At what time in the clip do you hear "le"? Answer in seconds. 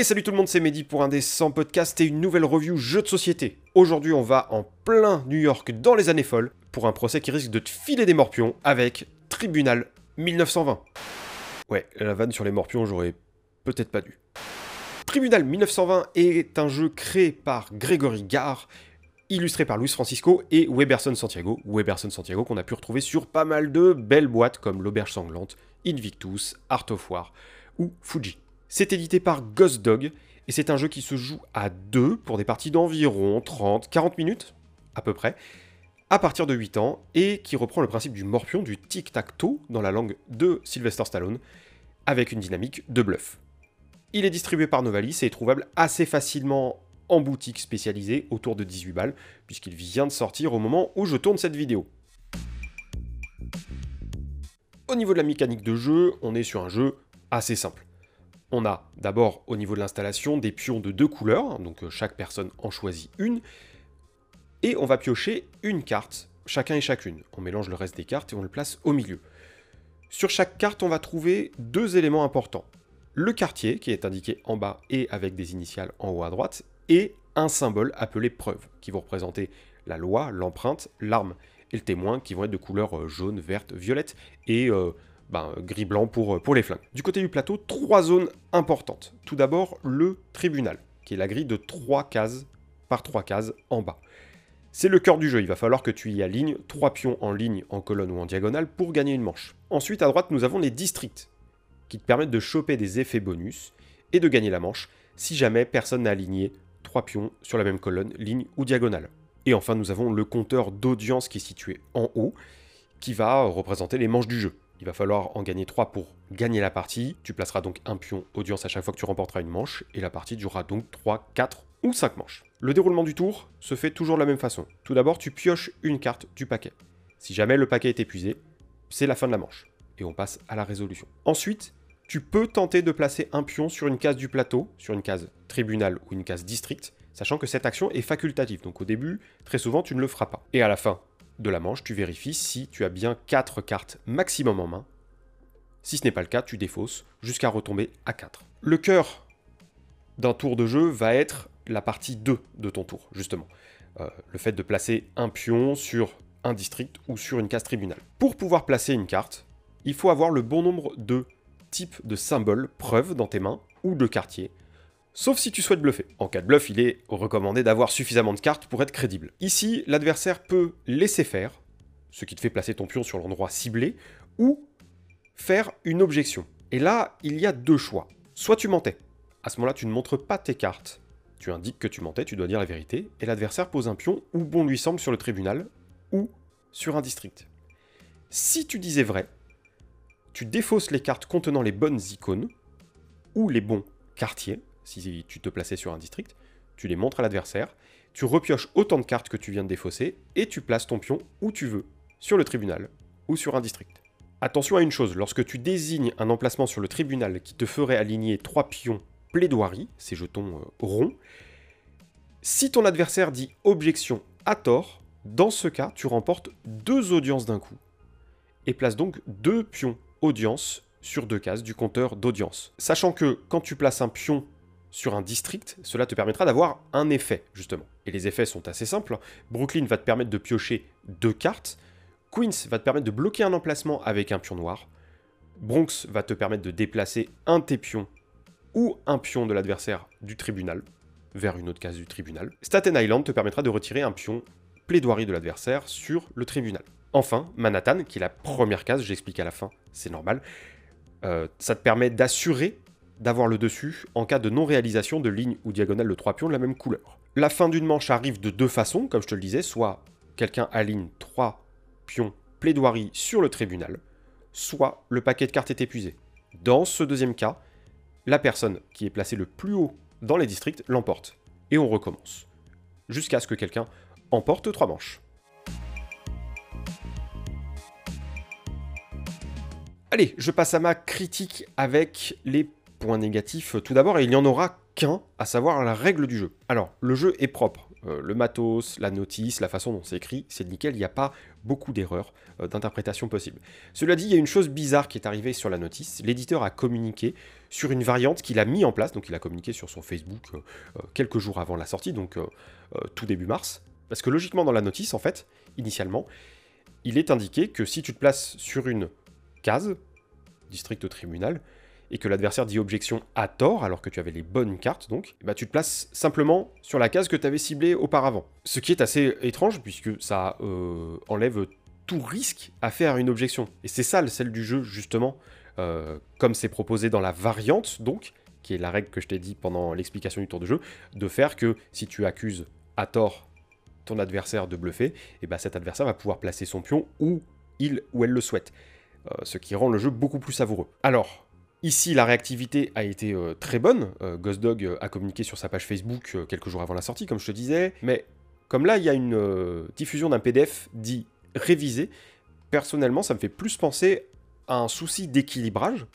0.30-0.38, 37.80-37.88, 67.68-67.76, 68.42-68.48, 73.14-73.32, 81.76-81.82, 89.82-90.18, 94.88-95.00, 110.12-110.24, 122.60-122.72, 127.58-127.68, 140.00-140.08, 146.20-146.28, 148.60-148.76, 154.28-154.38, 160.30-160.42, 185.10-185.16, 202.36-202.44, 206.80-206.88, 246.34-246.44, 253.46-253.58, 259.34-259.40, 263.40-263.48, 265.08-265.20, 269.36-269.46, 287.00-287.14, 288.22-288.34, 338.30-338.40, 339.90-339.98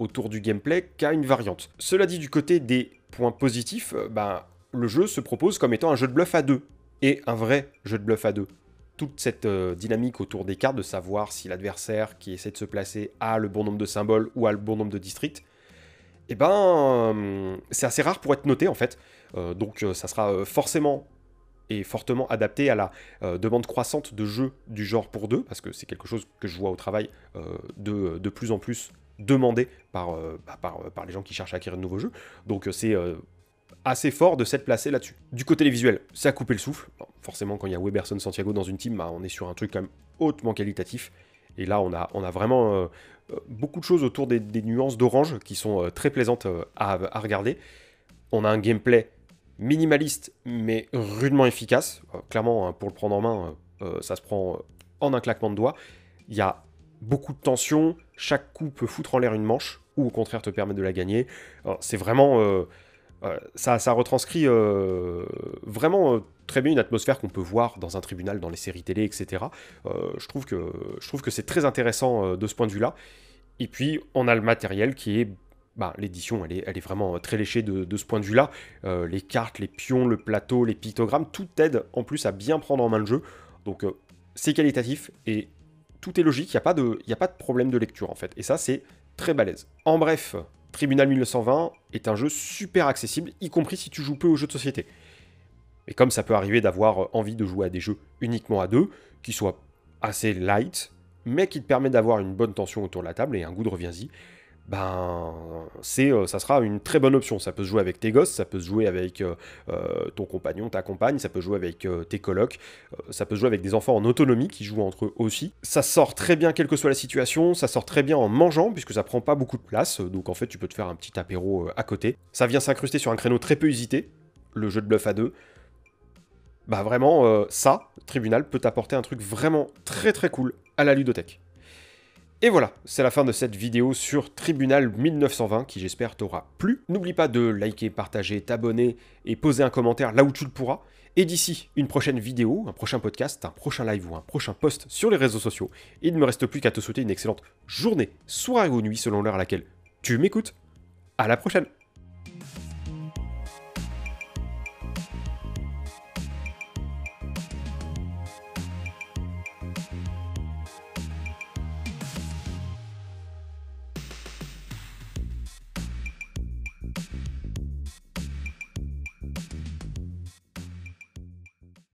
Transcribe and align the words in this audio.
autour 0.00 0.28
du 0.28 0.40
gameplay 0.40 0.88
qu'à 0.96 1.12
une 1.12 1.24
variante. 1.24 1.70
Cela 1.78 2.06
dit, 2.06 2.18
du 2.18 2.30
côté 2.30 2.58
des 2.58 2.90
points 3.12 3.30
positifs, 3.30 3.94
ben, 4.10 4.42
le 4.72 4.88
jeu 4.88 5.06
se 5.06 5.20
propose 5.20 5.58
comme 5.58 5.72
étant 5.72 5.90
un 5.92 5.96
jeu 5.96 6.08
de 6.08 6.12
bluff 6.12 6.34
à 6.34 6.42
deux. 6.42 6.62
Et 7.02 7.20
un 7.26 7.34
vrai 7.34 7.70
jeu 7.84 7.98
de 7.98 8.04
bluff 8.04 8.24
à 8.24 8.32
deux 8.32 8.48
toute 8.96 9.20
cette 9.20 9.44
euh, 9.44 9.74
dynamique 9.74 10.20
autour 10.20 10.44
des 10.44 10.56
cartes, 10.56 10.76
de 10.76 10.82
savoir 10.82 11.32
si 11.32 11.48
l'adversaire 11.48 12.18
qui 12.18 12.32
essaie 12.32 12.50
de 12.50 12.56
se 12.56 12.64
placer 12.64 13.12
a 13.20 13.38
le 13.38 13.48
bon 13.48 13.64
nombre 13.64 13.78
de 13.78 13.84
symboles 13.84 14.30
ou 14.34 14.46
a 14.46 14.52
le 14.52 14.58
bon 14.58 14.76
nombre 14.76 14.90
de 14.90 14.98
districts, 14.98 15.44
eh 16.28 16.34
ben, 16.34 16.50
euh, 16.50 17.56
c'est 17.70 17.86
assez 17.86 18.02
rare 18.02 18.20
pour 18.20 18.32
être 18.34 18.46
noté 18.46 18.68
en 18.68 18.74
fait. 18.74 18.98
Euh, 19.36 19.54
donc 19.54 19.84
ça 19.92 20.08
sera 20.08 20.44
forcément 20.44 21.06
et 21.68 21.82
fortement 21.82 22.28
adapté 22.28 22.70
à 22.70 22.76
la 22.76 22.92
demande 23.38 23.66
croissante 23.66 24.14
de 24.14 24.24
jeux 24.24 24.52
du 24.68 24.84
genre 24.84 25.08
pour 25.08 25.26
deux, 25.26 25.42
parce 25.42 25.60
que 25.60 25.72
c'est 25.72 25.86
quelque 25.86 26.06
chose 26.06 26.28
que 26.38 26.46
je 26.46 26.56
vois 26.58 26.70
au 26.70 26.76
travail 26.76 27.10
de, 27.76 28.18
de, 28.18 28.28
plus 28.28 28.52
en 28.52 28.60
plus 28.60 28.92
demandé 29.18 29.68
par, 29.90 30.16
bah, 30.46 30.56
par, 30.62 30.78
par, 30.92 31.06
les 31.06 31.12
gens 31.12 31.22
qui 31.22 31.34
cherchent 31.34 31.54
à 31.54 31.56
acquérir 31.56 31.76
de 31.76 31.82
nouveaux 31.82 31.98
jeux. 31.98 32.12
Donc 32.46 32.68
c'est 32.70 32.94
assez 33.86 34.10
fort 34.10 34.36
de 34.36 34.44
s'être 34.44 34.64
placé 34.64 34.90
là-dessus. 34.90 35.14
Du 35.32 35.44
côté 35.44 35.62
des 35.62 35.70
visuels, 35.70 36.00
ça 36.12 36.30
a 36.30 36.32
coupé 36.32 36.54
le 36.54 36.58
souffle. 36.58 36.88
forcément, 37.22 37.56
quand 37.56 37.68
il 37.68 37.72
y 37.72 37.76
a 37.76 37.78
Weberson 37.78 38.18
Santiago 38.18 38.52
dans 38.52 38.64
une 38.64 38.76
team, 38.76 38.96
bah, 38.96 39.10
on 39.12 39.22
est 39.22 39.28
sur 39.28 39.48
un 39.48 39.54
truc 39.54 39.72
quand 39.72 39.80
même 39.80 39.90
hautement 40.18 40.54
qualitatif. 40.54 41.12
Et 41.56 41.66
là, 41.66 41.80
on 41.80 41.92
a, 41.92 42.30
vraiment 42.32 42.74
euh, 42.74 42.86
euh, 43.30 43.36
beaucoup 43.48 43.78
de 43.78 43.84
choses 43.84 44.02
autour 44.02 44.26
des, 44.26 44.40
nuances 44.62 44.98
d'orange 44.98 45.38
qui 45.38 45.54
sont 45.54 45.84
euh, 45.84 45.90
très 45.90 46.10
plaisantes 46.10 46.48
à, 46.74 46.96
regarder. 47.20 47.58
On 48.32 48.44
a 48.44 48.48
un 48.50 48.58
gameplay 48.58 49.08
minimaliste 49.60 50.32
mais 50.44 50.88
rudement 50.92 51.46
efficace. 51.46 52.02
clairement, 52.28 52.66
hein, 52.66 52.72
pour 52.72 52.88
le 52.88 52.94
prendre 52.94 53.14
en 53.14 53.20
main, 53.20 53.56
ça 54.00 54.16
se 54.16 54.22
prend 54.22 54.58
en 55.00 55.14
un 55.14 55.20
claquement 55.20 55.48
de 55.48 55.54
doigts. 55.54 55.76
Il 56.28 56.34
y 56.34 56.40
a 56.40 56.64
beaucoup 57.00 57.32
de 57.32 57.38
tension, 57.38 57.96
chaque 58.16 58.52
coup 58.52 58.68
peut 58.68 58.86
foutre 58.86 59.14
en 59.14 59.18
l'air 59.18 59.32
une 59.32 59.44
manche, 59.44 59.80
ou 59.96 60.06
au 60.08 60.10
contraire 60.10 60.42
te 60.42 60.50
permettre 60.50 60.76
de 60.76 60.82
la 60.82 60.92
gagner. 60.92 61.26
C'est 61.80 61.96
vraiment 61.96 62.66
ça, 63.54 63.78
ça 63.78 63.92
retranscrit 63.92 64.46
euh, 64.46 65.24
vraiment 65.62 66.14
euh, 66.14 66.20
très 66.46 66.62
bien 66.62 66.72
une 66.72 66.78
atmosphère 66.78 67.18
qu'on 67.18 67.28
peut 67.28 67.40
voir 67.40 67.78
dans 67.78 67.96
un 67.96 68.00
tribunal, 68.00 68.40
dans 68.40 68.50
les 68.50 68.56
séries 68.56 68.82
télé, 68.82 69.04
etc. 69.04 69.44
Euh, 69.86 70.12
je 70.18 70.26
trouve 70.28 70.44
que, 70.44 71.30
c'est 71.30 71.46
très 71.46 71.64
intéressant 71.64 72.36
de 72.36 72.46
ce 72.46 72.54
point 72.54 72.66
de 72.66 72.72
vue-là. 72.72 72.94
Et 73.58 73.68
puis, 73.68 74.00
on 74.14 74.28
a 74.28 74.34
le 74.34 74.42
matériel 74.42 74.94
qui 74.94 75.20
est 75.20 75.28
bah, 75.76 75.92
l'édition, 75.98 76.42
elle 76.44 76.52
est, 76.52 76.80
vraiment 76.80 77.18
très 77.18 77.36
léchée 77.36 77.62
de, 77.62 77.96
ce 77.96 78.04
point 78.04 78.20
de 78.20 78.24
vue-là. 78.24 78.50
les 78.84 79.20
cartes, 79.20 79.58
les 79.58 79.68
pions, 79.68 80.06
le 80.06 80.16
plateau, 80.16 80.64
les 80.64 80.74
pictogrammes, 80.74 81.26
tout 81.30 81.48
aide 81.58 81.84
en 81.92 82.02
plus 82.02 82.24
à 82.24 82.32
bien 82.32 82.58
prendre 82.58 82.82
en 82.82 82.88
main 82.88 82.98
le 82.98 83.06
jeu. 83.06 83.22
Donc 83.64 83.84
c'est 84.34 84.54
qualitatif 84.54 85.10
et 85.26 85.48
tout 86.00 86.18
est 86.18 86.22
logique, 86.22 86.52
il 86.52 86.56
n'y 86.56 86.58
a, 86.58 86.62
pas 86.62 86.74
de, 86.74 86.98
a 87.10 87.16
pas 87.16 87.26
de 87.26 87.36
problème 87.36 87.70
de 87.70 87.78
lecture 87.78 88.10
en 88.10 88.14
fait. 88.14 88.32
Et 88.36 88.42
ça, 88.42 88.56
c'est 88.56 88.82
très 89.16 89.34
balèze. 89.34 89.68
En 89.84 89.98
bref, 89.98 90.36
Tribunal 90.76 91.08
1920 91.08 91.72
est 91.94 92.06
un 92.06 92.16
jeu 92.16 92.28
super 92.28 92.86
accessible, 92.86 93.32
y 93.40 93.48
compris 93.48 93.78
si 93.78 93.88
tu 93.88 94.02
joues 94.02 94.14
peu 94.14 94.26
aux 94.26 94.36
jeux 94.36 94.46
de 94.46 94.52
société. 94.52 94.84
Et 95.88 95.94
comme 95.94 96.10
ça 96.10 96.22
peut 96.22 96.34
arriver 96.34 96.60
d'avoir 96.60 97.08
envie 97.14 97.34
de 97.34 97.46
jouer 97.46 97.64
à 97.64 97.70
des 97.70 97.80
jeux 97.80 97.96
uniquement 98.20 98.60
à 98.60 98.66
deux, 98.66 98.90
qui 99.22 99.32
soient 99.32 99.58
assez 100.02 100.34
light, 100.34 100.92
mais 101.24 101.46
qui 101.46 101.62
te 101.62 101.66
permet 101.66 101.88
d'avoir 101.88 102.18
une 102.18 102.34
bonne 102.34 102.52
tension 102.52 102.84
autour 102.84 103.00
de 103.00 103.06
la 103.06 103.14
table 103.14 103.38
et 103.38 103.42
un 103.42 103.52
goût 103.52 103.62
de 103.62 103.70
reviens-y, 103.70 104.10
ben 104.68 105.32
euh, 105.98 106.26
ça 106.26 106.38
sera 106.38 106.60
une 106.60 106.80
très 106.80 106.98
bonne 106.98 107.14
option. 107.14 107.38
Ça 107.38 107.52
peut 107.52 107.62
se 107.62 107.68
jouer 107.68 107.80
avec 107.80 108.00
tes 108.00 108.10
gosses, 108.10 108.30
ça 108.30 108.44
peut 108.44 108.58
se 108.58 108.66
jouer 108.66 108.86
avec 108.86 109.20
euh, 109.20 109.34
euh, 109.68 110.10
ton 110.16 110.24
compagnon, 110.24 110.68
ta 110.68 110.82
compagne, 110.82 111.18
ça 111.18 111.28
peut 111.28 111.40
jouer 111.40 111.56
avec 111.56 111.86
tes 112.08 112.18
colocs, 112.18 112.58
ça 113.10 113.26
peut 113.26 113.36
se 113.36 113.40
jouer 113.40 113.48
avec 113.48 113.60
des 113.60 113.74
enfants 113.74 113.94
en 113.96 114.04
autonomie 114.04 114.48
qui 114.48 114.64
jouent 114.64 114.82
entre 114.82 115.06
eux 115.06 115.12
aussi. 115.16 115.52
Ça 115.62 115.82
sort 115.82 116.14
très 116.14 116.36
bien 116.36 116.52
quelle 116.52 116.66
que 116.66 116.76
soit 116.76 116.90
la 116.90 116.96
situation, 116.96 117.54
ça 117.54 117.68
sort 117.68 117.84
très 117.84 118.02
bien 118.02 118.16
en 118.16 118.28
mangeant 118.28 118.72
puisque 118.72 118.92
ça 118.92 119.02
prend 119.02 119.20
pas 119.20 119.34
beaucoup 119.34 119.56
de 119.56 119.62
place, 119.62 120.00
donc 120.00 120.28
en 120.28 120.34
fait 120.34 120.46
tu 120.46 120.58
peux 120.58 120.68
te 120.68 120.74
faire 120.74 120.88
un 120.88 120.96
petit 120.96 121.18
apéro 121.18 121.68
à 121.76 121.82
côté. 121.82 122.16
Ça 122.32 122.46
vient 122.46 122.60
s'incruster 122.60 122.98
sur 122.98 123.12
un 123.12 123.16
créneau 123.16 123.38
très 123.38 123.56
peu 123.56 123.68
usité, 123.68 124.10
le 124.54 124.68
jeu 124.68 124.80
de 124.80 124.86
bluff 124.86 125.06
à 125.06 125.12
deux. 125.12 125.32
Bah 126.66 126.82
vraiment, 126.82 127.46
ça, 127.48 127.90
Tribunal 128.06 128.48
peut 128.48 128.58
t'apporter 128.58 128.96
un 128.96 129.02
truc 129.02 129.20
vraiment 129.20 129.68
très 129.84 130.12
très 130.12 130.30
cool 130.30 130.54
à 130.76 130.82
la 130.82 130.94
ludothèque. 130.94 131.40
Et 132.46 132.48
voilà, 132.48 132.70
c'est 132.84 133.02
la 133.02 133.10
fin 133.10 133.24
de 133.24 133.32
cette 133.32 133.56
vidéo 133.56 133.92
sur 133.92 134.32
Tribunal 134.32 134.88
1920 134.96 135.64
qui 135.64 135.80
j'espère 135.80 136.14
t'aura 136.14 136.48
plu. 136.58 136.84
N'oublie 136.88 137.12
pas 137.12 137.26
de 137.26 137.40
liker, 137.40 137.90
partager, 137.90 138.40
t'abonner 138.40 138.96
et 139.24 139.34
poser 139.34 139.64
un 139.64 139.68
commentaire 139.68 140.12
là 140.12 140.22
où 140.22 140.30
tu 140.30 140.44
le 140.44 140.50
pourras. 140.50 140.78
Et 141.16 141.24
d'ici 141.24 141.70
une 141.74 141.88
prochaine 141.88 142.20
vidéo, 142.20 142.64
un 142.68 142.72
prochain 142.72 143.00
podcast, 143.00 143.44
un 143.44 143.50
prochain 143.50 143.84
live 143.84 144.08
ou 144.08 144.14
un 144.14 144.20
prochain 144.20 144.52
post 144.52 144.84
sur 144.86 145.10
les 145.10 145.16
réseaux 145.16 145.40
sociaux, 145.40 145.72
il 146.02 146.14
ne 146.14 146.20
me 146.20 146.24
reste 146.24 146.46
plus 146.46 146.60
qu'à 146.60 146.70
te 146.70 146.80
souhaiter 146.80 147.02
une 147.02 147.10
excellente 147.10 147.42
journée, 147.66 148.10
soirée 148.28 148.68
ou 148.68 148.80
nuit 148.80 148.96
selon 148.96 149.22
l'heure 149.22 149.34
à 149.34 149.38
laquelle 149.38 149.64
tu 150.02 150.16
m'écoutes. 150.16 150.54
À 151.18 151.26
la 151.26 151.36
prochaine 151.36 151.66